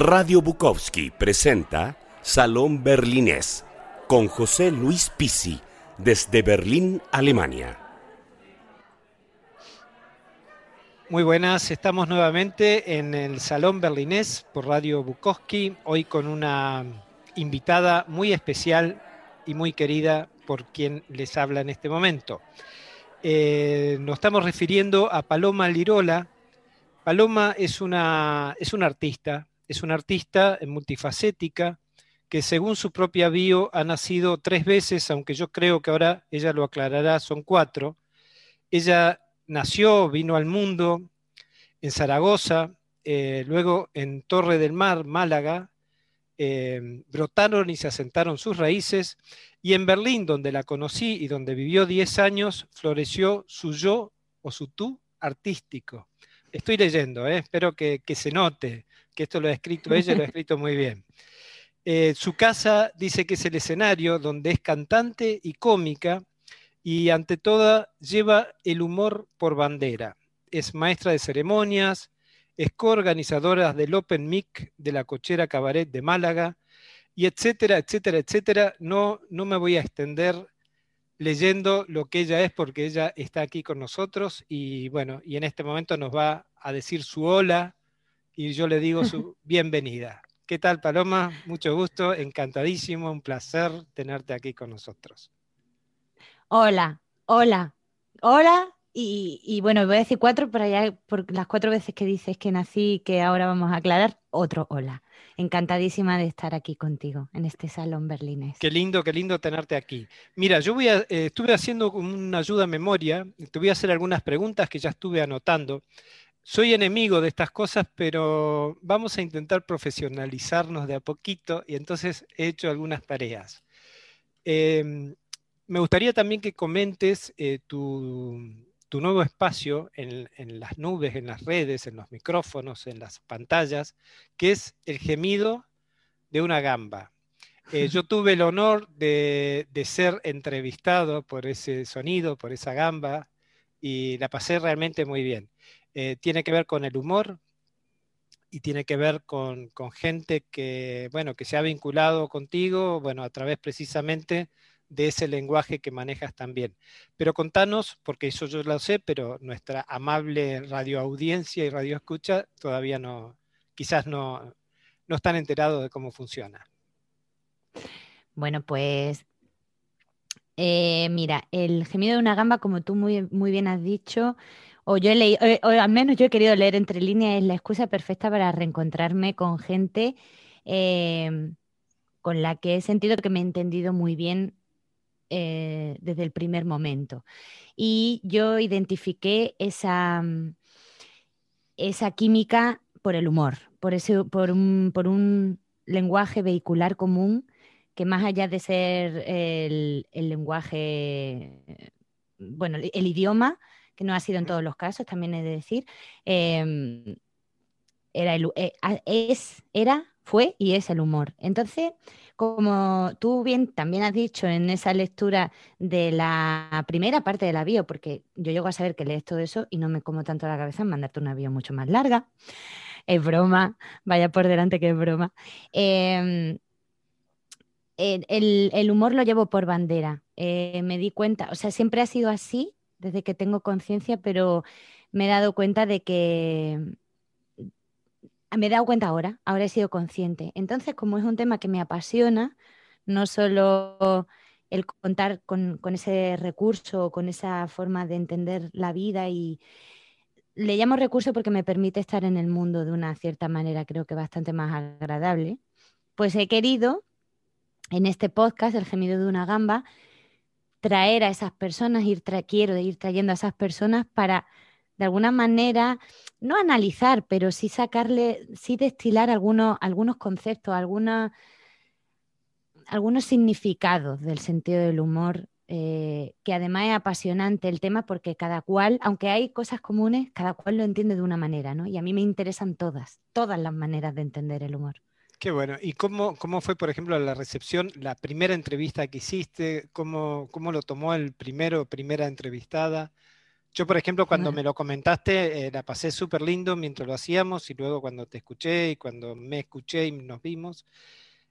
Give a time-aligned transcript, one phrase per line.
[0.00, 3.64] Radio Bukowski presenta Salón Berlinés
[4.06, 5.60] con José Luis Pisi
[5.96, 7.76] desde Berlín, Alemania.
[11.10, 16.84] Muy buenas, estamos nuevamente en el Salón Berlinés por Radio Bukowski, hoy con una
[17.34, 19.02] invitada muy especial
[19.46, 22.40] y muy querida por quien les habla en este momento.
[23.24, 26.28] Eh, nos estamos refiriendo a Paloma Lirola.
[27.02, 31.78] Paloma es una, es una artista, es una artista multifacética
[32.28, 36.52] que según su propia bio ha nacido tres veces, aunque yo creo que ahora ella
[36.52, 37.96] lo aclarará, son cuatro.
[38.70, 41.02] Ella nació, vino al mundo
[41.80, 45.70] en Zaragoza, eh, luego en Torre del Mar, Málaga,
[46.36, 49.16] eh, brotaron y se asentaron sus raíces,
[49.62, 54.50] y en Berlín, donde la conocí y donde vivió 10 años, floreció su yo o
[54.50, 56.08] su tú artístico.
[56.52, 60.22] Estoy leyendo, eh, espero que, que se note que esto lo ha escrito ella, lo
[60.22, 61.04] ha escrito muy bien.
[61.84, 66.22] Eh, su casa dice que es el escenario donde es cantante y cómica
[66.82, 70.16] y ante todo lleva el humor por bandera.
[70.50, 72.10] Es maestra de ceremonias,
[72.56, 76.56] es coorganizadora del Open Mic de la Cochera Cabaret de Málaga
[77.14, 78.74] y etcétera, etcétera, etcétera.
[78.78, 80.46] No, no me voy a extender
[81.18, 85.44] leyendo lo que ella es porque ella está aquí con nosotros y bueno, y en
[85.44, 87.76] este momento nos va a decir su hola,
[88.34, 90.22] y yo le digo su bienvenida.
[90.46, 91.32] ¿Qué tal, Paloma?
[91.44, 95.30] Mucho gusto, encantadísimo, un placer tenerte aquí con nosotros.
[96.48, 97.74] Hola, hola,
[98.22, 98.77] hola.
[99.00, 102.50] Y, bueno, voy a decir cuatro por allá, por las cuatro veces que dices que
[102.50, 105.04] nací, que ahora vamos a aclarar, otro hola.
[105.36, 108.58] Encantadísima de estar aquí contigo en este salón berlinés.
[108.58, 110.08] Qué lindo, qué lindo tenerte aquí.
[110.34, 114.68] Mira, yo eh, estuve haciendo una ayuda a memoria, te voy a hacer algunas preguntas
[114.68, 115.84] que ya estuve anotando
[116.42, 122.24] soy enemigo de estas cosas, pero vamos a intentar profesionalizarnos de a poquito y entonces
[122.38, 123.62] he hecho algunas tareas.
[124.46, 125.14] Em,
[125.66, 130.28] me gustaría también que comentes eh, tu, nuevo espacio en,
[130.60, 133.94] las nubes, en las redes, en los micrófonos, en las pantallas,
[134.36, 135.66] que es el gemido
[136.30, 137.12] de una gamba.
[137.72, 143.28] Eh, yo tuve el honor de, de ser entrevistado por ese sonido, por esa gamba,
[143.80, 145.50] y la pasé realmente muy bien.
[145.94, 147.40] Eh, tiene que ver con el humor
[148.50, 153.30] y tiene que ver con, gente que, bueno, que se ha vinculado contigo, bueno, a
[153.30, 154.48] través precisamente
[154.88, 156.76] de ese lenguaje que manejas también.
[157.16, 163.36] Pero contanos, porque eso yo lo sé, pero nuestra amable radioaudiencia y radioescucha todavía no,
[163.74, 164.54] quizás no,
[165.06, 166.64] no están enterados de cómo funciona.
[168.34, 169.26] Bueno, pues
[170.60, 174.36] eh, mira, el gemido de una gamba, como tú muy, muy bien has dicho,
[174.82, 177.44] o yo he leído, eh, o al menos yo he querido leer entre líneas, es
[177.44, 180.16] la excusa perfecta para reencontrarme con gente
[180.64, 181.54] em,
[182.22, 184.57] con la que he sentido que me he entendido muy bien
[185.30, 187.24] eh, desde el primer momento.
[187.76, 190.54] Y yo identifiqué esa, mm,
[191.76, 197.46] esa química por el humor, por, ese, por, un, por un lenguaje vehicular común
[197.94, 201.92] que más allá de ser el, el lenguaje,
[202.38, 203.58] bueno, el idioma,
[203.96, 205.84] que no ha sido en todos los casos, también he de decir,
[206.24, 207.16] em,
[208.12, 208.72] era, eh,
[209.04, 211.32] es, era, fue y es el humor.
[211.38, 211.92] Entonces,
[212.36, 217.64] como tú bien también has dicho en esa lectura de la primera parte de la
[217.64, 220.46] bio, porque yo llego a saber que lees todo eso y no me como tanto
[220.46, 222.28] la cabeza en mandarte una bio mucho más larga.
[223.06, 225.32] Es broma, vaya por delante que es broma.
[225.72, 226.58] Em,
[227.96, 230.22] el, humor lo llevo por bandera.
[230.36, 234.62] Eh, me di cuenta, o sea, siempre ha sido así desde que tengo conciencia, pero
[235.10, 236.78] me he dado cuenta de que
[238.56, 240.52] me he dado cuenta ahora, ahora he sido consciente.
[240.54, 242.56] Entonces, como es un tema que me apasiona,
[243.04, 244.26] no solo
[244.70, 249.60] el contar con, ese recurso, con esa forma de entender la vida y
[250.54, 254.04] le llamo recurso porque me permite estar en el mundo de una cierta manera, creo
[254.06, 255.58] que bastante más agradable,
[256.14, 257.04] pues he querido
[257.90, 259.84] en este podcast, El gemido de una gamba,
[260.80, 264.46] traer a esas personas, ir quiero ir trayendo a esas personas para
[264.98, 265.98] de alguna manera,
[266.40, 271.30] no analizar, pero sí sacarle, sí destilar algunos, algunos conceptos, algunos
[273.24, 278.98] significados del sentido del humor, eh, que además es apasionante el tema porque cada cual,
[279.02, 281.86] aunque hay cosas comunes, cada cual lo entiende de una manera, ¿no?
[281.86, 285.02] Y a mí me interesan todas, todas las maneras de entender el humor.
[285.38, 285.76] Qué bueno.
[285.80, 289.88] ¿Y cómo, cómo fue, por ejemplo, la recepción, la primera entrevista que hiciste?
[289.92, 293.12] ¿Cómo, cómo lo tomó el primero, primera entrevistada?
[293.78, 297.70] Yo, por ejemplo, cuando me lo comentaste, eh, la pasé súper lindo mientras lo hacíamos
[297.70, 300.84] y luego cuando te escuché y cuando me escuché y nos vimos.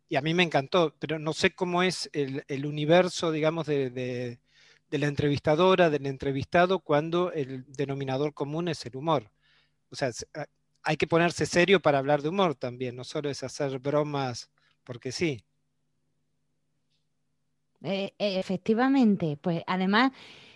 [0.10, 4.40] Y a mí me encantó, pero no sé cómo es el, universo, digamos, de,
[4.92, 9.32] la entrevistadora, del entrevistado, cuando el denominador común es el humor.
[9.90, 10.48] O sea, ah,
[10.84, 14.50] hay que ponerse serio para hablar de humor también, no solo es hacer bromas
[14.84, 15.46] porque sí.
[17.84, 20.12] Eh, eh, efectivamente, pues además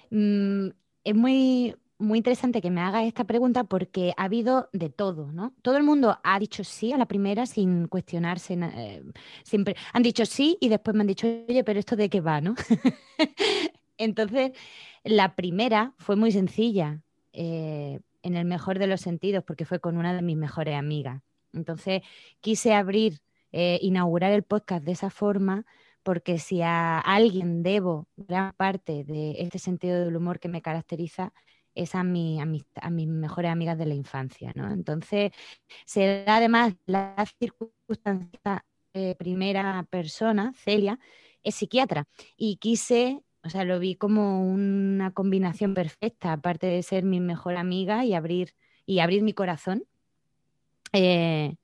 [0.09, 0.67] mm,
[1.03, 5.53] es muy, muy interesante que me haga esta pregunta porque ha habido de todo, ¿no?
[5.61, 9.03] Todo el mundo ha dicho sí a la primera sin cuestionarse, eh,
[9.43, 12.41] siempre han dicho sí y después me han dicho, oye, pero esto de qué va,
[12.41, 12.55] ¿no?
[13.97, 14.51] Entonces,
[15.03, 17.01] la primera fue muy sencilla,
[17.33, 21.21] en el mejor de los sentidos, porque fue con una de mis mejores amigas.
[21.53, 22.01] Entonces,
[22.41, 23.19] quise abrir,
[23.51, 25.65] inaugurar el podcast de esa forma
[26.03, 31.33] porque si a alguien debo gran parte de este sentido del humor que me caracteriza,
[31.75, 34.51] es a, mi, a, mis, mejores amigas de la infancia.
[34.55, 34.71] ¿no?
[34.71, 35.31] Entonces,
[35.85, 38.65] se da además la circunstancia
[39.17, 40.99] primera persona, Celia,
[41.43, 42.07] es psiquiatra
[42.37, 47.55] y quise, o sea, lo vi como una combinación perfecta, aparte de ser mi mejor
[47.55, 48.53] amiga y abrir,
[48.85, 49.85] y abrir mi corazón.
[50.93, 51.55] Eh,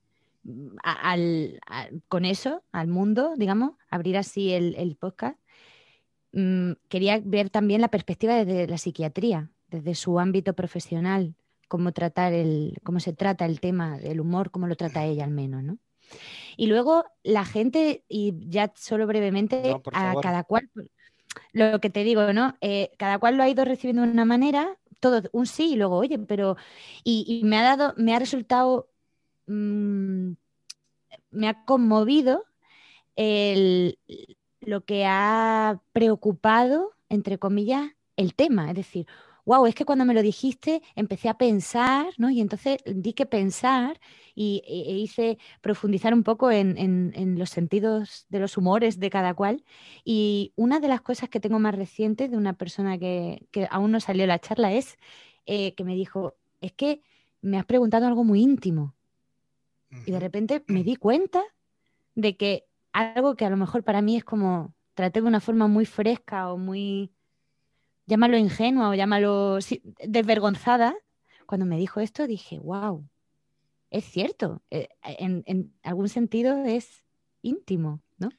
[0.83, 1.59] al,
[2.07, 5.37] con eso al mundo, digamos, abrir así el, podcast,
[6.31, 11.35] mm, quería ver también la perspectiva desde la psiquiatría, desde su ámbito profesional,
[11.67, 15.31] cómo, tratar el, cómo se trata el tema del humor, cómo lo trata ella al
[15.31, 15.77] menos, ¿no?
[16.55, 20.69] Y luego la gente, y ya solo brevemente, a cada cual,
[21.51, 22.55] lo que te digo, ¿no?
[22.61, 25.97] Eh, cada cual lo ha ido recibiendo de una manera, todo un sí y luego,
[25.97, 26.55] oye, pero,
[27.03, 28.89] y me ha dado, me ha resultado
[29.47, 30.33] Mm,
[31.31, 32.45] me ha conmovido
[34.61, 38.69] lo que ha preocupado, entre comillas, el tema.
[38.69, 39.07] Es decir,
[39.47, 42.29] wow, es que cuando me lo dijiste empecé a pensar, ¿no?
[42.29, 43.99] Y entonces di que pensar
[44.35, 49.33] y, e, e hice profundizar un poco en, los sentidos de los humores de cada
[49.33, 49.63] cual.
[50.03, 53.99] Y una de las cosas que tengo más recientes de una persona que, aún no
[54.01, 54.97] salió la charla es
[55.45, 57.01] eh, que me dijo, es que
[57.41, 58.96] me has preguntado algo muy íntimo.
[60.05, 61.43] Y de repente me di cuenta
[62.15, 65.67] de que algo que a lo mejor para mí es como traté de una forma
[65.67, 67.11] muy fresca o muy,
[68.07, 69.59] llámalo ingenua o llámalo
[70.03, 70.95] desvergonzada,
[71.45, 73.07] cuando me dijo esto dije, wow,
[73.91, 77.03] es cierto, eh, en, algún sentido es
[77.41, 78.29] íntimo, ¿no?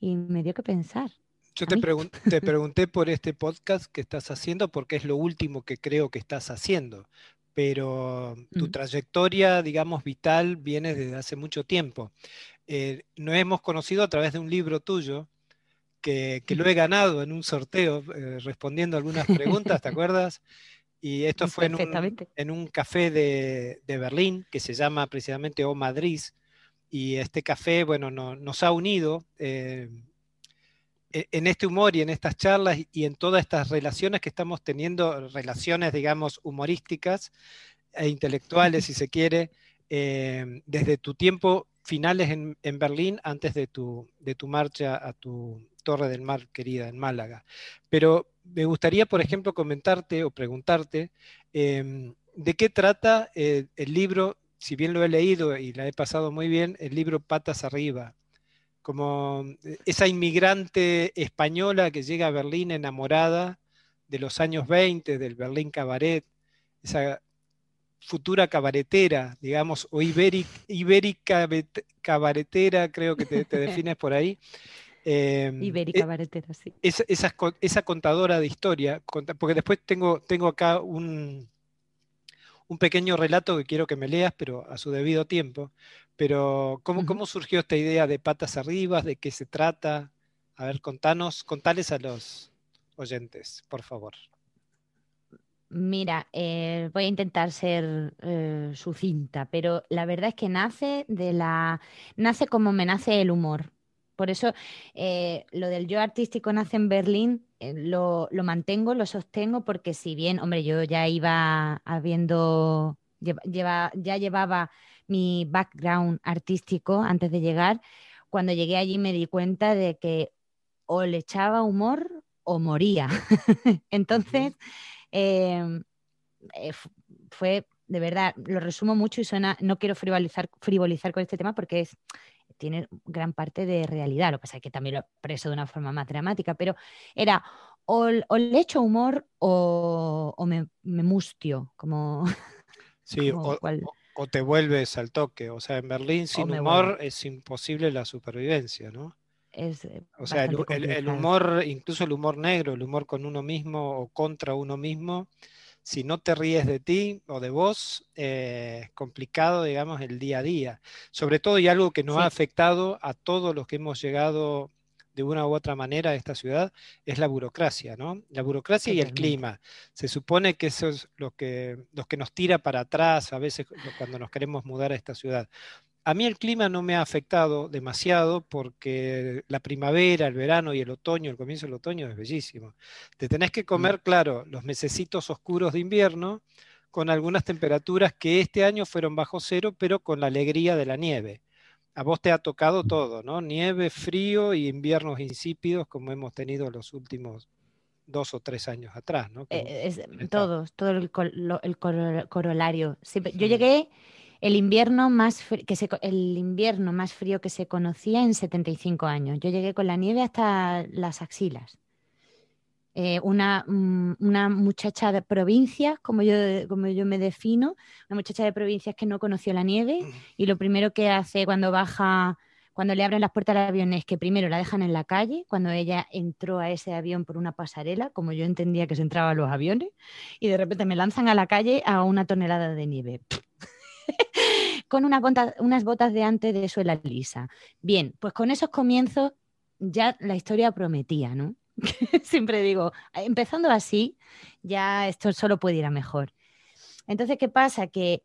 [0.00, 1.10] Y me dio que pensar.
[1.54, 5.76] Yo te, te pregunté por este podcast que estás haciendo porque es lo último que
[5.76, 7.06] creo que estás haciendo
[7.62, 8.70] pero tu mm.
[8.70, 12.10] trayectoria, digamos, vital viene desde hace mucho tiempo.
[12.66, 15.28] Eh, nos hemos conocido a través de un libro tuyo
[16.00, 20.40] que, lo he ganado en un sorteo eh, respondiendo algunas preguntas, ¿te acuerdas?
[21.02, 25.74] Y esto fue en un, en un café de, Berlín que se llama precisamente O
[25.74, 26.22] Madrid.
[26.88, 29.26] Y este café, bueno, nos ha unido.
[29.38, 29.90] Eh,
[31.12, 35.28] en este humor y en estas charlas y en todas estas relaciones que estamos teniendo,
[35.28, 37.32] relaciones, digamos, humorísticas
[37.92, 39.50] e intelectuales, si se quiere,
[39.88, 45.66] eh, desde tu tiempo finales en, Berlín, antes de tu, de tu marcha a tu
[45.82, 47.44] Torre del Mar querida en Málaga.
[47.88, 51.10] Pero me gustaría, por ejemplo, comentarte o preguntarte
[51.52, 55.92] em, de qué trata eh, el libro, si bien lo he leído y la he
[55.92, 58.14] pasado muy bien, el libro Patas Arriba,
[58.82, 63.58] como eh, esa inmigrante española que llega a Berlín enamorada
[64.08, 66.24] de los años 20, del Berlín Cabaret,
[66.82, 67.20] esa
[68.00, 71.48] futura cabaretera, digamos, o ibérica
[72.00, 74.38] cabaretera, creo que te, defines por ahí.
[75.04, 76.72] Em, ibérica cabaretera, sí.
[76.82, 79.02] Esa, contadora de historia,
[79.38, 81.48] porque después tengo, tengo acá un,
[82.70, 85.72] un pequeño relato que quiero que me leas, pero a su debido tiempo.
[86.14, 89.02] Pero, ¿cómo, ¿cómo surgió esta idea de patas arriba?
[89.02, 90.12] ¿De qué se trata?
[90.54, 92.52] A ver, contanos, contales a los
[92.94, 94.14] oyentes, por favor.
[95.68, 101.32] Mira, eh, voy a intentar ser eh, sucinta, pero la verdad es que nace de
[101.32, 101.80] la.
[102.14, 103.72] nace como me nace el humor.
[104.20, 104.52] Por eso
[104.92, 110.14] eh, lo del yo artístico nace en Berlín, eh, lo, mantengo, lo sostengo, porque si
[110.14, 114.70] bien, hombre, yo ya iba habiendo, ya llevaba
[115.06, 117.80] mi background artístico antes de llegar,
[118.28, 120.34] cuando llegué allí me di cuenta de que
[120.84, 123.08] o le echaba humor o moría.
[123.90, 124.58] Entonces,
[125.12, 125.82] em,
[126.52, 126.72] eh,
[127.30, 131.54] fue, de verdad, lo resumo mucho y suena, no quiero frivolizar, frivolizar con este tema
[131.54, 131.96] porque es,
[132.60, 134.30] tiene gran parte de realidad.
[134.30, 136.76] Lo que pasa es que también lo expreso de una forma más dramática, pero
[137.14, 137.42] era
[137.86, 142.24] o, le echo humor o, me, mustio, como...
[143.02, 145.50] Sí, o, te vuelves al toque.
[145.50, 149.16] O sea, en Berlín sin humor es imposible la supervivencia, ¿no?
[149.50, 153.98] Es eh, o sea, el, humor, incluso el humor negro, el humor con uno mismo
[153.98, 155.28] o contra uno mismo,
[155.82, 160.38] si no te ríes de ti o de vos, eh, es complicado, digamos, el día
[160.38, 160.80] a día.
[161.10, 164.70] Sobre todo y algo que nos ha afectado a todos los que hemos llegado
[165.14, 166.72] de una u otra manera a esta ciudad
[167.04, 168.22] es la burocracia, ¿no?
[168.30, 169.60] La burocracia y el clima.
[169.92, 173.66] Se supone que eso es lo que, lo que nos tira para atrás a veces
[173.98, 175.48] cuando nos queremos mudar a esta ciudad.
[176.04, 180.80] A mí el clima no me ha afectado demasiado porque la primavera, el verano y
[180.80, 182.74] el otoño, el comienzo del otoño es bellísimo.
[183.16, 183.66] Te tenés que mm.
[183.66, 186.42] comer, claro, los mesecitos oscuros de invierno
[186.90, 190.96] con algunas temperaturas que este año fueron bajo cero, pero con la alegría de la
[190.96, 191.42] nieve
[191.94, 193.40] a vos te ha tocado todo, ¿no?
[193.40, 197.48] Nieve, frío y inviernos insípidos como hemos tenido los últimos
[198.06, 199.46] dos o tres años atrás, ¿no?
[199.50, 199.92] Eh,
[200.30, 202.96] todos, todo el, corolario.
[203.34, 203.88] yo llegué
[204.40, 209.38] el invierno, más que se, el invierno más frío que se conocía en 75 años.
[209.40, 211.78] Yo llegué con la nieve hasta las axilas.
[212.94, 216.34] Eh, una, mm, una, muchacha de provincias, como yo,
[216.68, 217.76] como yo me defino,
[218.08, 220.00] una muchacha de provincias que no conoció la nieve
[220.36, 222.36] y lo primero que hace cuando baja,
[222.72, 225.44] cuando le abren las puertas al avión es que primero la dejan en la calle,
[225.48, 229.30] cuando ella entró a ese avión por una pasarela, como yo entendía que se entraba
[229.30, 229.90] a los aviones,
[230.40, 233.20] y de repente me lanzan a la calle a una tonelada de nieve.
[234.88, 237.48] con unas botas de antes de suela lisa.
[237.80, 239.32] Bien, pues con esos comienzos
[239.78, 241.56] ya la historia prometía, ¿no?
[242.22, 244.16] Siempre digo, empezando así,
[244.62, 246.32] ya esto solo puede ir a mejor.
[247.06, 247.86] Entonces, ¿qué pasa?
[247.88, 248.22] Que,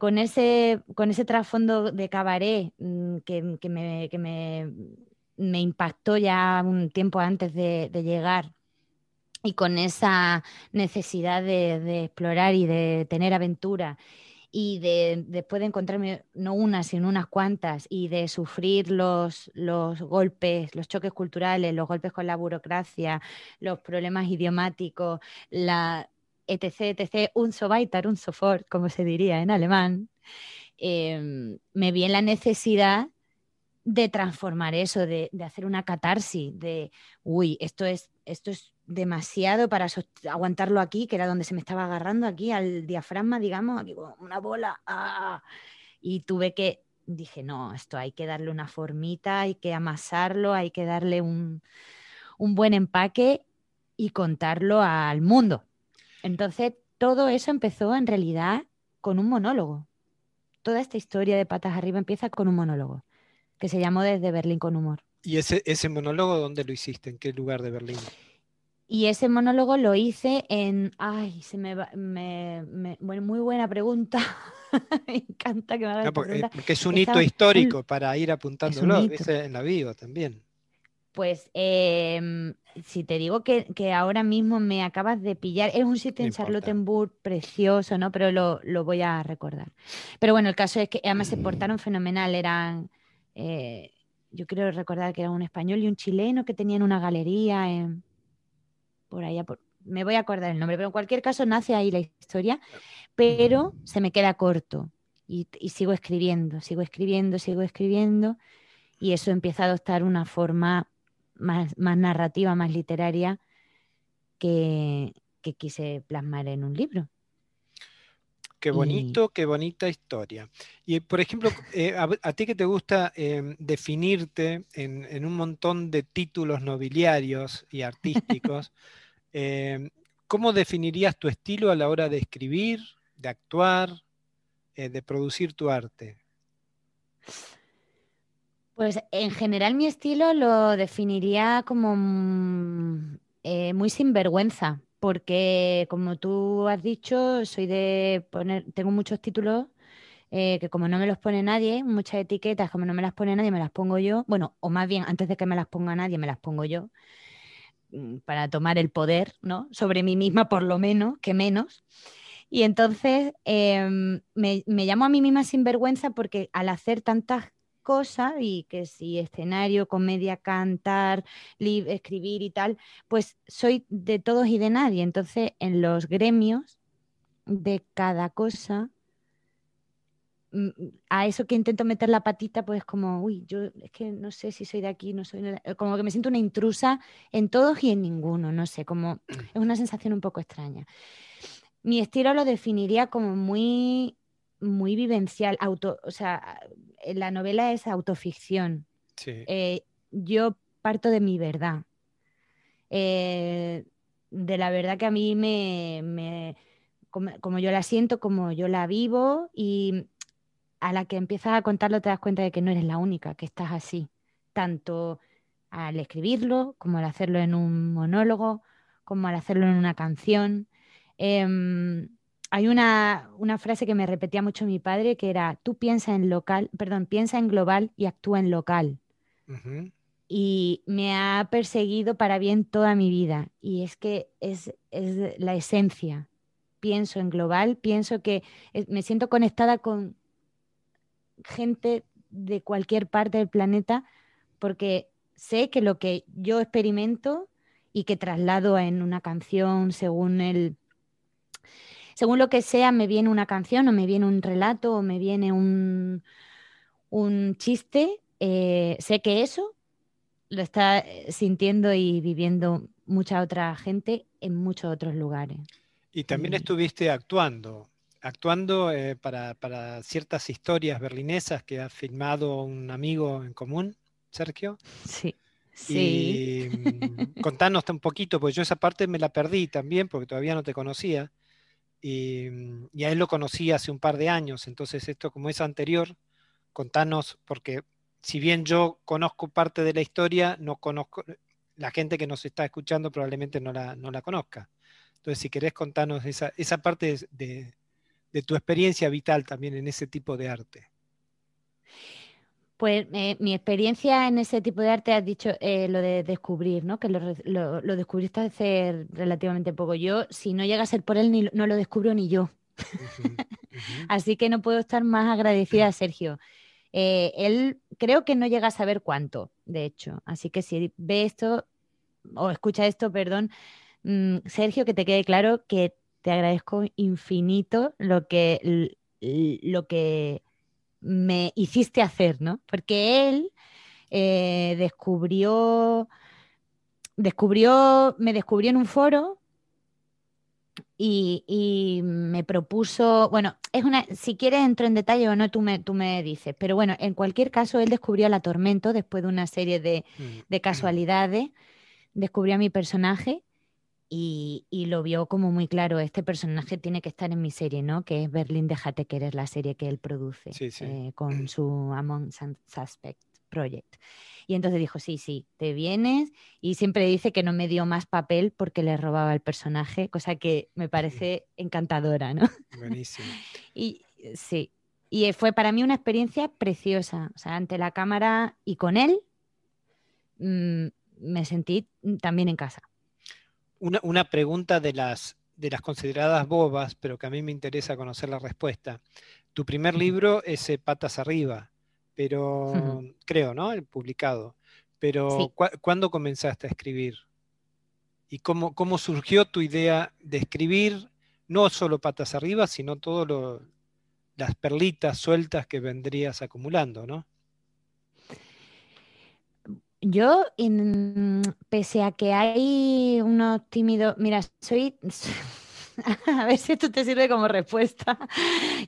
[0.00, 7.52] con, ese, con ese trasfondo de cabaret mm, que, me, impactó ya un tiempo antes
[7.52, 8.52] de, llegar
[9.42, 13.98] y con esa necesidad de, explorar y de tener aventura
[14.56, 20.00] y de después de encontrarme no unas, sino unas cuantas, y de sufrir los, los
[20.00, 23.20] golpes, los choques culturales, los golpes con la burocracia,
[23.58, 25.18] los problemas idiomáticos,
[25.50, 26.08] la
[26.46, 30.08] etc, etc, un so weiter, un sofort, como se diría en alemán,
[30.78, 33.08] em, me vi en la necesidad
[33.84, 36.92] de transformar eso, de, de, hacer una catarsis, de,
[37.24, 39.86] uy, esto es, esto es demasiado para
[40.30, 44.14] aguantarlo aquí, que era donde se me estaba agarrando, aquí al diafragma, digamos, aquí como
[44.18, 44.80] una bola.
[44.86, 45.42] ¡ah!
[46.00, 50.70] Y tuve que, dije, no, esto hay que darle una formita, hay que amasarlo, hay
[50.70, 51.62] que darle un,
[52.38, 53.44] un buen empaque
[53.96, 55.64] y contarlo al mundo.
[56.22, 58.64] Entonces, todo eso empezó en realidad
[59.00, 59.86] con un monólogo.
[60.62, 63.04] Toda esta historia de patas arriba empieza con un monólogo,
[63.58, 65.00] que se llamó Desde Berlín con Humor.
[65.22, 67.10] ¿Y ese, ese monólogo dónde lo hiciste?
[67.10, 67.98] ¿En qué lugar de Berlín?
[68.86, 70.92] Y ese monólogo lo hice en.
[70.98, 71.90] Ay, se me va.
[71.94, 74.18] bueno, muy buena pregunta.
[75.06, 79.08] me encanta que me hagas porque, es un hito histórico para ir apuntándolo.
[79.26, 80.42] en la viva también.
[81.12, 86.24] Pues em, si te digo que, ahora mismo me acabas de pillar, es un sitio
[86.24, 88.10] en Charlottenburg precioso, ¿no?
[88.10, 89.72] Pero lo, voy a recordar.
[90.18, 92.90] Pero bueno, el caso es que además se portaron fenomenal, eran,
[93.36, 93.92] eh,
[94.32, 98.02] yo creo recordar que era un español y un chileno que tenían una galería en,
[99.14, 99.46] por allá,
[99.84, 102.60] me voy a acordar el nombre, pero en cualquier caso nace ahí la historia,
[103.14, 104.90] pero se me queda corto
[105.28, 108.36] y, sigo escribiendo, sigo escribiendo, sigo escribiendo
[108.98, 110.90] y eso empieza a adoptar una forma
[111.36, 113.38] más, narrativa, más literaria
[114.38, 115.12] que,
[115.58, 117.08] quise plasmar en un libro.
[118.58, 120.50] Qué bonito, qué bonita historia.
[120.86, 125.92] Y por ejemplo, eh, a, ti que te gusta em, definirte en, en, un montón
[125.92, 127.82] de títulos nobiliarios y
[128.42, 128.72] artísticos,
[129.36, 129.90] Em,
[130.28, 132.80] ¿Cómo definirías tu estilo a la hora de escribir,
[133.16, 133.90] de actuar,
[134.76, 136.16] eh, de producir tu arte?
[138.74, 146.68] Pues en general mi estilo lo definiría como mm, eh, muy sinvergüenza, porque como tú
[146.68, 149.66] has dicho, soy de poner, tengo muchos títulos
[150.30, 153.34] eh, que como no me los pone nadie, muchas etiquetas, como no me las pone
[153.34, 154.24] nadie, me las pongo yo.
[154.28, 156.88] Bueno, o más bien, antes de que me las ponga nadie, me las pongo yo.
[157.94, 159.68] Mm, para tomar el poder, ¿no?
[159.70, 161.84] Sobre mí misma, por lo menos, que menos.
[162.50, 168.34] Y entonces em, me, llamo a mí misma sin vergüenza porque al hacer tantas cosas
[168.40, 171.24] y que si escenario, comedia, cantar,
[171.58, 175.02] escribir y tal, pues soy de todos y de nadie.
[175.02, 176.78] Entonces en los gremios
[177.46, 178.90] de cada cosa
[181.08, 184.52] a eso que intento meter la patita, pues como, uy, yo es que no sé
[184.52, 185.42] si soy de aquí, no soy,
[185.76, 187.00] como que me siento una intrusa
[187.32, 190.86] en todos y en ninguno, no sé, como es una sensación un poco extraña.
[191.82, 194.16] Mi estilo lo definiría como muy,
[194.60, 196.60] muy vivencial, auto, o sea,
[197.04, 198.86] la novela es autoficción.
[199.26, 201.82] Eh, yo parto de mi verdad.
[202.90, 203.84] Eh,
[204.30, 206.56] de la verdad que a mí me,
[207.40, 210.06] como, yo la siento, como yo la vivo y
[210.84, 213.34] a la que empiezas a contarlo te das cuenta de que no eres la única,
[213.34, 214.10] que estás así,
[214.52, 215.18] tanto
[215.70, 218.62] al escribirlo como al hacerlo en un monólogo,
[219.02, 220.68] como al hacerlo en una canción.
[221.16, 222.10] Em,
[222.50, 226.68] hay una, frase que me repetía mucho mi padre que era, tú piensa en local,
[226.76, 228.98] perdón, piensa en global y actúa en local
[230.28, 233.48] y me ha perseguido para bien toda mi vida.
[233.62, 234.70] Y es que es,
[235.38, 236.28] la esencia.
[236.80, 238.42] Pienso en global, pienso que
[238.88, 240.16] me siento conectada con
[241.44, 244.04] gente de cualquier parte del planeta
[244.58, 247.48] porque sé que lo que yo experimento
[247.92, 250.76] y que traslado en una canción según el
[252.14, 255.18] según lo que sea me viene una canción o me viene un relato o me
[255.18, 256.22] viene un,
[257.10, 259.74] un chiste eh, sé que eso
[260.50, 265.58] lo está eh, sintiendo y viviendo mucha otra gente en muchos otros lugares.
[266.12, 267.88] Y también estuviste actuando,
[268.24, 273.96] actuando eh, para, ciertas historias berlinesas que ha filmado un amigo en común,
[274.30, 274.78] Sergio.
[275.06, 275.34] Sí.
[275.74, 276.70] Sí.
[276.72, 280.54] Y mm, contanos un poquito, porque yo esa parte me la perdí también, porque todavía
[280.54, 281.32] no te conocía.
[282.00, 285.50] Y, mm, y, a él lo conocí hace un par de años, entonces esto como
[285.50, 286.16] es anterior,
[286.72, 287.82] contanos, porque
[288.22, 291.24] si bien yo conozco parte de la historia, no conozco,
[291.76, 294.70] la gente que nos está escuchando probablemente no la, no la conozca.
[295.16, 297.74] Entonces, si querés contarnos esa, esa parte de,
[298.42, 300.88] tu experiencia vital también en ese tipo de arte.
[302.76, 306.84] Pues eh, mi experiencia en ese tipo de arte, has dicho eh, lo de descubrir,
[306.84, 306.98] ¿no?
[306.98, 309.94] Que lo, lo, descubriste hace relativamente poco.
[309.94, 312.50] Yo, si no llega a ser por él, ni, no lo descubro ni yo.
[314.08, 316.40] Así que no puedo estar más agradecida a Sergio.
[316.92, 320.22] Eh, él creo que no llega a saber cuánto, de hecho.
[320.24, 321.66] Así que si ve esto
[322.34, 323.50] o escucha esto, perdón,
[324.02, 325.94] mm, Sergio, que te quede claro que
[326.24, 330.42] te agradezco infinito lo que, lo que
[331.02, 332.60] me hiciste hacer, ¿no?
[332.64, 333.52] Porque él
[334.10, 336.08] eh, descubrió,
[337.18, 339.38] descubrió, me descubrió en un foro
[340.96, 345.78] y, me propuso, bueno, es una, si quieres entro en detalle o no, tú me,
[345.78, 349.46] tú me dices, pero bueno, en cualquier caso, él descubrió la Tormento después de una
[349.46, 350.58] serie de, mm, mm.
[350.60, 351.50] casualidades,
[352.14, 353.42] descubrió a mi personaje
[354.16, 358.04] y, lo vio como muy claro, este personaje tiene que estar en mi serie, ¿no?
[358.04, 363.20] Que es Berlín Déjate Querer, la serie que él produce eh, con su Among Suspect
[363.48, 363.96] Project.
[364.46, 366.32] Y entonces dijo, sí, sí, te vienes.
[366.60, 370.36] Y siempre dice que no me dio más papel porque le robaba el personaje, cosa
[370.36, 372.42] que me parece encantadora, ¿no?
[372.78, 373.26] Buenísimo.
[373.74, 374.02] y
[374.34, 374.70] sí,
[375.10, 377.32] y fue para mí una experiencia preciosa.
[377.34, 379.20] O sea, ante la cámara y con él
[380.38, 380.86] mm,
[381.18, 381.88] me sentí
[382.20, 382.82] también en casa.
[383.84, 387.98] Una, una pregunta de las, de las consideradas bobas, pero que a mí me interesa
[387.98, 389.02] conocer la respuesta.
[389.52, 391.70] Tu primer libro es eh, Patas Arriba,
[392.14, 393.72] pero creo, ¿no?
[393.72, 394.56] El publicado.
[394.98, 397.14] Pero ¿cuándo comenzaste a escribir?
[398.30, 401.10] ¿Y cómo, cómo surgió tu idea de escribir
[401.46, 403.60] no solo patas arriba, sino todas
[404.36, 407.26] las perlitas sueltas que vendrías acumulando, ¿no?
[410.06, 410.44] Yo,
[411.70, 414.98] pese a que hay unos tímidos, mira, soy,
[416.26, 418.18] a ver si esto te sirve como respuesta.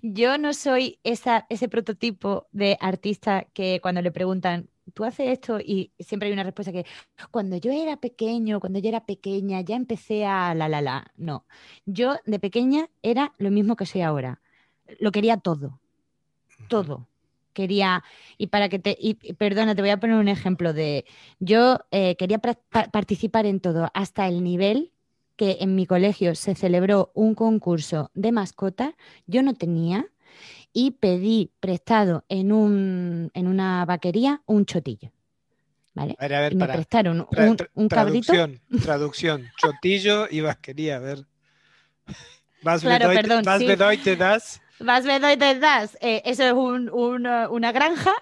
[0.03, 5.59] Yo no soy esa, ese prototipo de artista que cuando le preguntan, tú haces esto
[5.59, 6.85] y siempre hay una respuesta que
[7.31, 11.13] cuando yo era pequeño, cuando yo era pequeña, ya empecé a la la la.
[11.17, 11.47] No,
[11.87, 14.43] yo de pequeña era lo mismo que soy ahora.
[15.01, 15.81] Lo quería todo,
[16.69, 17.09] todo.
[17.57, 18.05] Quería,
[18.37, 21.07] y para que te, y, perdona, te voy a poner un ejemplo de,
[21.41, 24.93] yo eh, quería participar en todo, hasta el nivel
[25.37, 28.93] que en mi colegio se celebró un concurso de mascotas,
[29.27, 30.07] yo no tenía
[30.75, 35.11] y pedí prestado en, un, en una vaquería un chotillo.
[35.95, 36.15] ¿Vale?
[36.19, 37.27] A ver, a ver, y me prestaron
[37.75, 41.25] un, traducción, Traducción, chotillo y vaquería, a ver.
[42.63, 43.63] Vas claro, perdón, vas
[44.19, 44.61] das.
[44.79, 45.97] Vas das.
[46.01, 48.15] Eh, eso es una granja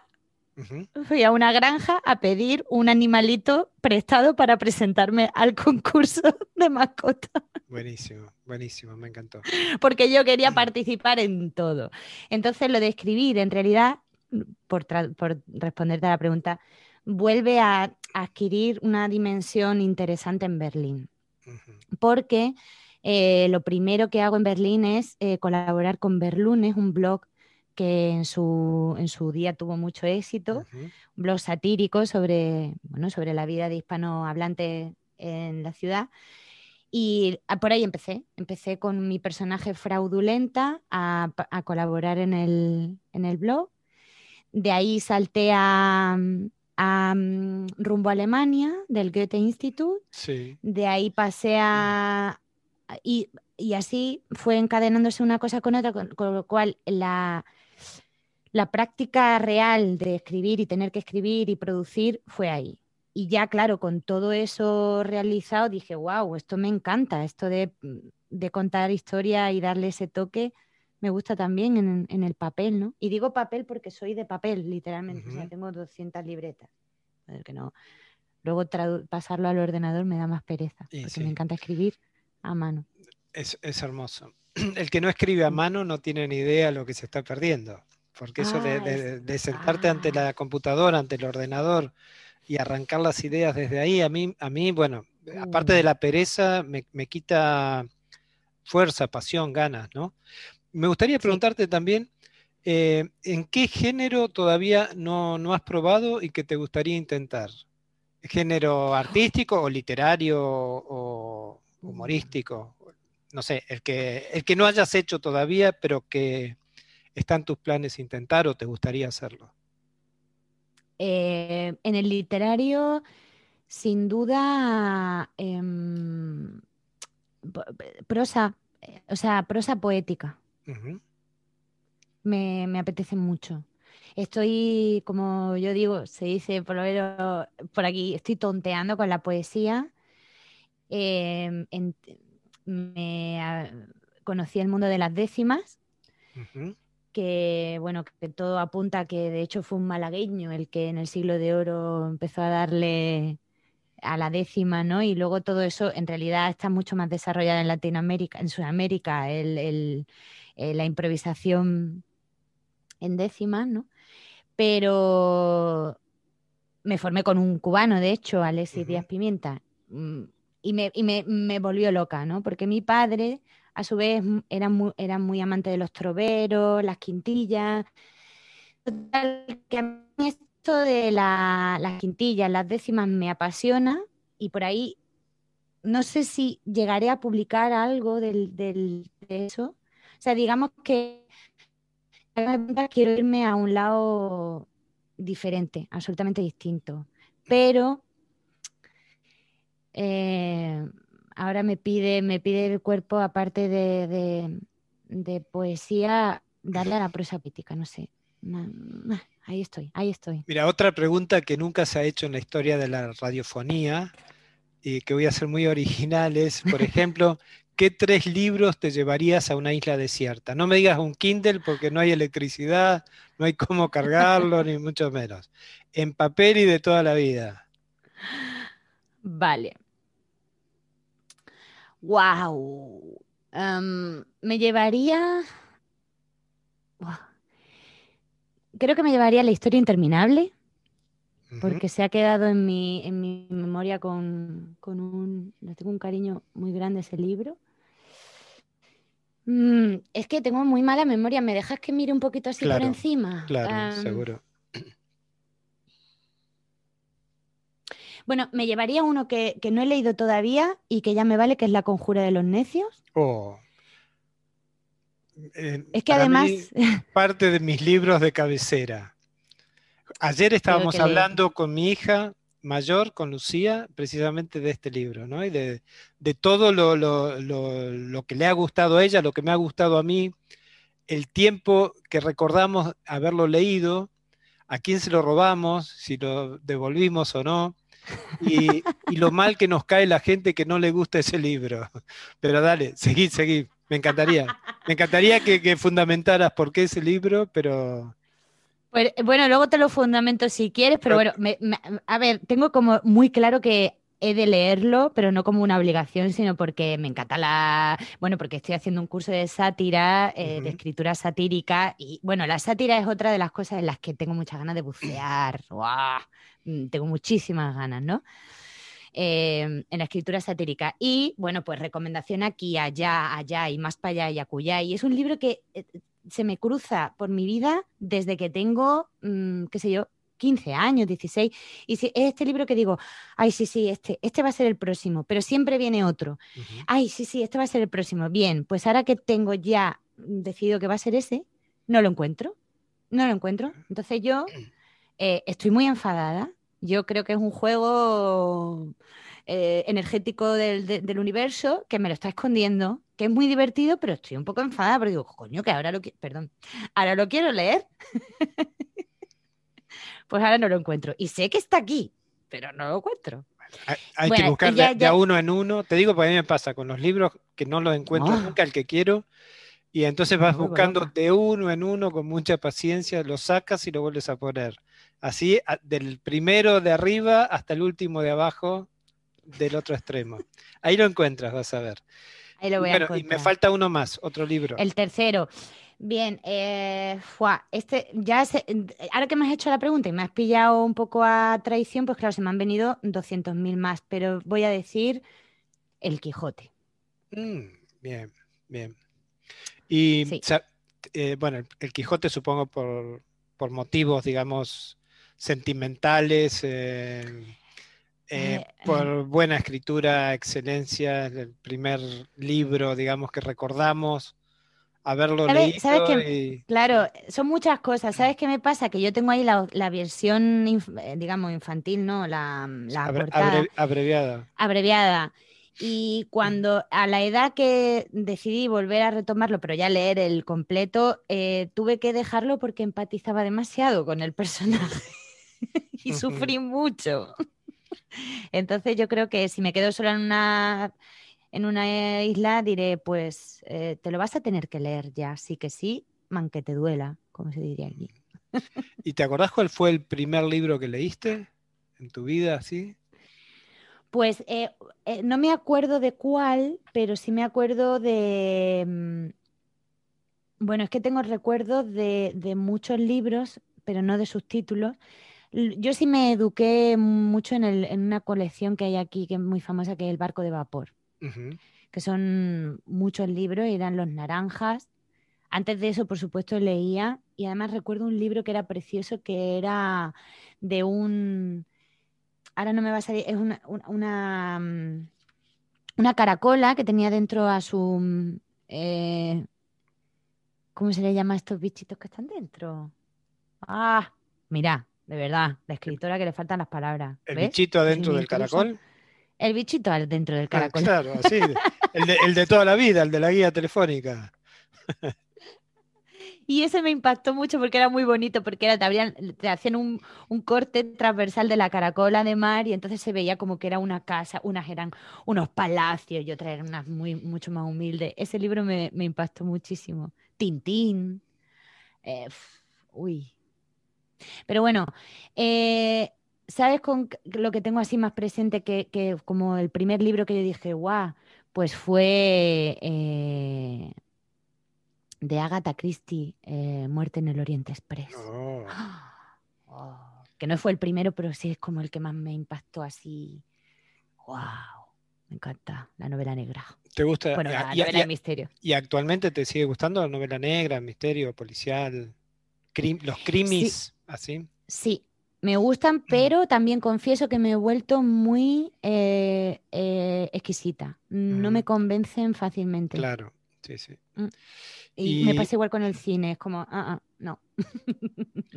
[1.09, 6.23] Fui a una granja a pedir un animalito prestado para presentarme al concurso
[6.55, 7.29] de mascota.
[7.67, 9.41] Buenísimo, buenísimo, me encantó.
[9.81, 11.91] Porque yo quería participar en todo.
[12.31, 13.99] Entonces lo de escribir, en realidad,
[14.69, 14.87] por,
[15.49, 16.61] responderte a la pregunta,
[17.05, 21.09] vuelve a adquirir una dimensión interesante en Berlín.
[21.99, 22.55] Porque
[23.05, 27.21] eh, lo primero que hago en Berlín es eh, colaborar con Berlunes, un blog
[27.75, 33.35] que en su, en su día tuvo mucho éxito, un blog satírico sobre, bueno, sobre
[33.35, 36.09] la vida de hispanohablantes en la ciudad.
[36.91, 38.25] Y ah, por ahí empecé.
[38.37, 41.33] Empecé con mi personaje fraudulenta a,
[41.65, 43.69] colaborar en el, blog.
[44.53, 49.99] De ahí salté a, mm, rumbo a Alemania, del Goethe Institut.
[50.63, 52.41] De ahí pasé a...
[53.03, 53.31] Y,
[53.75, 57.45] así fue encadenándose una cosa con otra, con lo cual la,
[58.55, 62.79] la práctica real de escribir y tener que escribir y producir fue ahí.
[63.13, 67.73] Y ya, claro, con todo eso realizado, dije, wow, esto me encanta, esto de,
[68.53, 70.53] contar historia y darle ese toque,
[71.01, 72.95] me gusta también en, el papel, ¿no?
[73.01, 76.71] Y digo papel porque soy de papel, literalmente, o sea, tengo 200 libretas.
[77.45, 77.73] Que no.
[78.45, 78.65] Luego
[79.09, 81.95] pasarlo al ordenador me da más pereza, porque me encanta escribir
[82.45, 82.87] a mano.
[83.33, 84.33] Es, es hermoso.
[84.77, 87.83] El que no escribe a mano no tiene ni idea lo que se está perdiendo.
[88.17, 91.93] Porque eso de, ah, sentarte ante la computadora, ante el ordenador
[92.47, 95.05] y arrancar las ideas desde ahí, a mí, a mí bueno,
[95.41, 95.85] aparte de uh.
[95.85, 97.85] la pereza, me, quita
[98.63, 100.15] fuerza, pasión, ganas, ¿no?
[100.73, 102.09] Me gustaría preguntarte también,
[102.65, 107.51] eh, ¿en qué género todavía no, has probado y que te gustaría intentar?
[108.23, 111.04] ¿Género artístico o literario o mm.
[111.85, 112.75] Humorístico?
[113.33, 116.57] No sé, el que, el que no hayas hecho todavía, pero que,
[117.15, 119.51] ¿Están tus planes intentar o te gustaría hacerlo?
[120.99, 123.03] Eh, en el literario,
[123.69, 126.61] sin duda, em,
[128.07, 130.39] prosa, eh, o sea, prosa poética.
[132.25, 133.63] me, apetece mucho.
[134.17, 139.23] Estoy, como yo digo, se dice por lo menos por aquí, estoy tonteando con la
[139.23, 139.91] poesía.
[140.97, 141.67] Em,
[142.67, 143.41] me
[144.23, 145.81] conocí el mundo de las décimas
[147.13, 150.99] que bueno, que todo apunta a que de hecho fue un malagueño el que en
[150.99, 153.39] el siglo de oro empezó a darle
[154.03, 155.03] a la décima, ¿no?
[155.03, 160.07] Y luego todo eso en realidad está mucho más desarrollado en Latinoamérica, en Sudamérica, el,
[160.57, 162.05] eh, la improvisación
[163.01, 163.87] en décimas, ¿no?
[164.55, 165.99] Pero
[166.85, 170.23] me formé con un cubano, de hecho, Alexis Díaz Pimienta, mm,
[170.65, 172.43] y, me, y me, me volvió loca, ¿no?
[172.43, 173.43] Porque mi padre
[173.75, 177.85] a su vez eran muy, eran muy amantes de los troveros, las quintillas.
[179.69, 184.01] que a mí esto de las quintillas, las décimas me apasiona
[184.39, 184.97] y por ahí
[185.83, 189.65] no sé si llegaré a publicar algo del, de eso.
[189.67, 191.27] O sea, digamos que
[192.91, 194.67] quiero irme a un lado
[195.19, 197.07] diferente, absolutamente distinto.
[197.47, 198.03] Pero
[199.95, 200.85] eh,
[201.37, 204.61] ahora me pide, me pide el cuerpo, aparte de,
[205.53, 208.11] poesía, darle a la prosa pítica, no sé.
[209.47, 210.43] Ahí estoy, ahí estoy.
[210.47, 214.13] Mira, otra pregunta que nunca se ha hecho en la historia de la radiofonía
[214.83, 217.39] y que voy a ser muy original es, por ejemplo,
[217.77, 220.55] ¿qué tres libros te llevarías a una isla desierta?
[220.55, 223.05] No me digas un Kindle porque no hay electricidad,
[223.39, 225.51] no hay cómo cargarlo, ni mucho menos.
[225.93, 227.67] En papel y de toda la vida.
[229.23, 229.75] Vale.
[232.05, 233.19] Wow.
[234.43, 235.43] Me llevaría.
[238.79, 240.53] Creo que me llevaría la historia interminable,
[241.61, 245.55] porque se ha quedado en mi, en mi memoria con, un.
[245.61, 247.57] Le tengo un cariño muy grande ese libro.
[249.47, 251.41] Mm, es que tengo muy mala memoria.
[251.41, 253.45] ¿Me dejas que mire un poquito así por encima?
[253.47, 254.43] Claro, seguro.
[258.27, 261.67] Bueno, me llevaría uno que, no he leído todavía y que ya me vale, que
[261.67, 263.03] es La Conjura de los Necios.
[263.15, 263.59] Oh.
[265.93, 266.51] es que además...
[267.13, 269.15] parte de mis libros de cabecera.
[270.21, 272.35] Ayer estábamos hablando con mi hija
[272.65, 275.45] mayor, con Lucía, precisamente de este libro, ¿no?
[275.45, 275.83] Y de,
[276.41, 280.03] todo lo, lo, que le ha gustado a ella, lo que me ha gustado a
[280.03, 280.33] mí,
[281.07, 284.09] el tiempo que recordamos haberlo leído,
[284.67, 287.77] a quién se lo robamos, si lo devolvimos o no,
[288.41, 288.83] y,
[289.17, 291.91] lo mal que nos cae la gente que no le gusta ese libro.
[292.41, 293.69] Pero dale, seguí, seguí.
[293.89, 294.47] Me encantaría.
[294.87, 298.15] Me encantaría que, fundamentaras por qué ese libro, pero...
[299.25, 301.33] Bueno, luego te lo fundamento si quieres, pero bueno,
[302.07, 306.33] a ver, tengo como muy claro que he de leerlo, pero no como una obligación,
[306.33, 307.99] sino porque me encanta la.
[308.21, 312.59] Bueno, porque estoy haciendo un curso de sátira, eh, de escritura satírica, y bueno, la
[312.59, 315.61] sátira es otra de las cosas en las que tengo muchas ganas de bucear.
[315.69, 315.75] Mm,
[316.65, 318.23] tengo muchísimas ganas, ¿no?
[319.17, 320.97] Em, en la escritura satírica.
[320.99, 324.83] Y bueno, pues recomendación aquí, allá, allá y más para allá y acullá.
[324.83, 325.85] Y es un libro que eh,
[326.29, 331.07] se me cruza por mi vida desde que tengo, mm, qué sé yo, 15 años,
[331.07, 331.53] 16.
[331.87, 332.99] Y si, es este libro que digo,
[333.37, 336.41] ay, sí, sí, este, este va a ser el próximo, pero siempre viene otro.
[336.89, 338.29] Ay, sí, sí, este va a ser el próximo.
[338.31, 341.45] Bien, pues ahora que tengo ya decidido que va a ser ese,
[341.87, 342.57] no lo encuentro.
[343.11, 343.73] No lo encuentro.
[343.89, 344.45] Entonces yo
[345.19, 346.51] eh, estoy muy enfadada
[346.85, 348.89] yo creo que es un juego
[349.47, 354.37] eh, energético del, universo que me lo está escondiendo, que es muy divertido, pero estoy
[354.37, 356.51] un poco enfadada porque digo, coño, que ahora lo quiero, perdón,
[356.95, 357.87] ahora lo quiero leer.
[360.29, 361.15] pues ahora no lo encuentro.
[361.17, 362.13] Y sé que está aquí,
[362.51, 363.47] pero no lo encuentro.
[364.17, 365.85] Hay, que buscar de, uno en uno.
[365.85, 368.63] Te digo, pues a mí me pasa con los libros que no los encuentro nunca
[368.63, 369.25] el que quiero.
[369.91, 374.03] Y entonces vas buscando de uno en uno con mucha paciencia, lo sacas y lo
[374.03, 374.77] vuelves a poner.
[375.25, 378.89] Así, del primero de arriba hasta el último de abajo
[379.43, 380.37] del otro extremo.
[380.83, 382.03] Ahí lo encuentras, vas a ver.
[382.59, 383.19] Ahí lo voy a encontrar.
[383.21, 384.77] Y me falta uno más, otro libro.
[384.77, 385.49] El tercero.
[385.99, 387.19] Bien, eh,
[387.73, 388.45] este ya
[389.13, 392.05] ahora que me has hecho la pregunta y me has pillado un poco a traición,
[392.05, 395.23] pues claro, se me han venido 200.000 más, pero voy a decir
[396.03, 396.71] El Quijote.
[397.31, 397.63] Mm,
[398.03, 398.31] bien,
[398.69, 398.95] bien.
[399.89, 400.27] Y
[401.15, 403.23] eh, bueno, el, Quijote supongo por,
[403.57, 404.99] por motivos, digamos,
[405.37, 407.21] sentimentales, eh,
[408.31, 412.01] eh, eh, por buena escritura, excelencia, el primer
[412.37, 414.37] libro, digamos, que recordamos
[415.03, 416.65] haberlo leído.
[416.67, 418.17] Claro, son muchas cosas.
[418.17, 418.89] ¿Sabes qué me pasa?
[418.89, 420.65] Que yo tengo ahí la, versión,
[421.17, 422.27] digamos, infantil, ¿no?
[422.27, 423.05] La, la
[423.77, 424.49] abreviada.
[424.57, 425.33] Abreviada.
[425.79, 431.21] Y cuando a la edad que decidí volver a retomarlo, pero ya leer el completo,
[431.75, 435.03] tuve que dejarlo porque empatizaba demasiado con el personaje.
[435.93, 437.35] y sufrí mucho.
[438.53, 440.95] Entonces yo creo que si me quedo sola en una,
[441.53, 445.57] en una isla, diré, pues eh, te lo vas a tener que leer ya, sí
[445.57, 448.11] que sí, man que te duela, como se diría aquí.
[449.03, 451.49] ¿Y te acordás cuál fue el primer libro que leíste
[451.99, 452.97] en tu vida, así?
[454.11, 454.71] Pues eh,
[455.05, 458.85] eh, no me acuerdo de cuál, pero sí me acuerdo de...
[458.87, 459.27] Mm,
[460.61, 464.97] bueno, es que tengo recuerdos de, de muchos libros, pero no de sus títulos,
[465.55, 469.95] yo sí me eduqué mucho en, una colección que hay aquí, que es muy famosa,
[469.97, 470.93] que es el barco de vapor,
[471.91, 474.89] que son muchos libros, eran los naranjas.
[475.51, 479.57] Antes de eso, por supuesto, leía y además recuerdo un libro que era precioso, que
[479.57, 480.13] era
[480.61, 481.67] de un...
[482.57, 485.09] Ahora no me va a salir, es una, una, mm,
[485.99, 487.99] una, caracola que tenía dentro a su...
[488.01, 489.47] Mm, eh,
[490.73, 492.91] ¿Cómo se le llama a estos bichitos que están dentro?
[493.67, 494.13] Ah,
[494.49, 497.19] mira, de verdad, la escritora que le faltan las palabras.
[497.27, 498.79] ¿El bichito adentro del caracol?
[499.39, 500.83] El bichito adentro del ah, caracol.
[500.83, 501.41] claro, sí,
[501.93, 504.33] el de, toda la vida, el de la guía telefónica.
[506.47, 510.01] Y ese me impactó mucho porque era muy bonito, porque era, te, hacían un,
[510.45, 514.05] corte transversal de la caracola de mar y entonces se veía como que era una
[514.05, 514.91] casa, unas eran
[515.25, 518.13] unos palacios y otras eran unas muy, mucho más humildes.
[518.19, 520.13] Ese libro me, impactó muchísimo.
[520.37, 521.23] Tintín.
[522.03, 522.29] Eh,
[522.93, 523.34] uy,
[524.47, 524.87] pero bueno,
[525.37, 526.13] eh,
[526.49, 530.43] ¿sabes con lo que tengo así más presente que, como el primer libro que yo
[530.43, 531.15] dije, guau,
[531.53, 533.93] pues fue eh,
[535.21, 538.15] de Agatha Christie, eh, Muerte en el Oriente Express.
[538.17, 538.67] Oh.
[539.77, 539.99] Oh,
[540.39, 543.43] que no fue el primero, pero sí es como el que más me impactó así.
[544.25, 544.37] ¡Wow!
[545.29, 546.65] Me encanta la novela negra.
[546.95, 547.35] ¿Te gusta?
[547.35, 548.51] Bueno, la novela de misterio.
[548.61, 552.15] ¿Y actualmente te sigue gustando la novela negra, misterio, policial,
[553.03, 553.94] los crimis?
[554.07, 554.47] Así.
[554.67, 555.05] Sí,
[555.41, 560.99] me gustan, pero también confieso que me he vuelto muy eh, eh, exquisita.
[561.11, 562.97] No me convencen fácilmente.
[562.97, 563.99] Claro, sí, sí.
[564.17, 564.29] Mm.
[564.97, 567.41] Y, me pasa igual con el cine, es como, ah, ah no.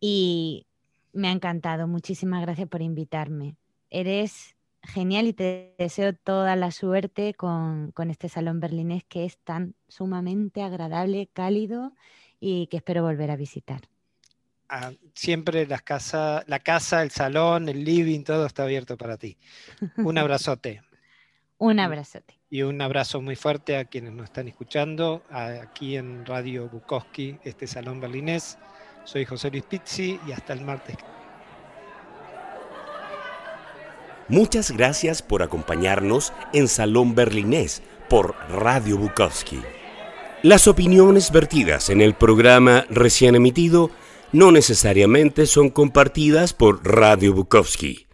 [0.00, 0.66] Y
[1.12, 1.86] me ha encantado.
[1.88, 3.56] Muchísimas gracias por invitarme.
[3.90, 9.74] Eres genial y te deseo toda la suerte con, este salón berlinés que es tan
[9.88, 11.92] sumamente agradable, cálido
[12.40, 13.80] y que espero volver a visitar.
[14.68, 19.36] Ah, siempre las casa, la casa, el salón, el living, todo está abierto para ti.
[19.98, 20.82] Un abrazote.
[21.58, 22.40] un abrazote.
[22.48, 27.66] Y un abrazo muy fuerte a quienes nos están escuchando aquí en Radio Bukowski, este
[27.66, 28.58] salón berlinés.
[29.04, 30.96] Soy José Luis Pizzi y hasta el martes.
[34.32, 39.60] Muchas gracias por acompañarnos en Salón Berlinés por Radio Bukowski.
[40.42, 43.90] Las opiniones vertidas en el programa recién emitido
[44.32, 48.06] no necesariamente son compartidas por Radio Bukowski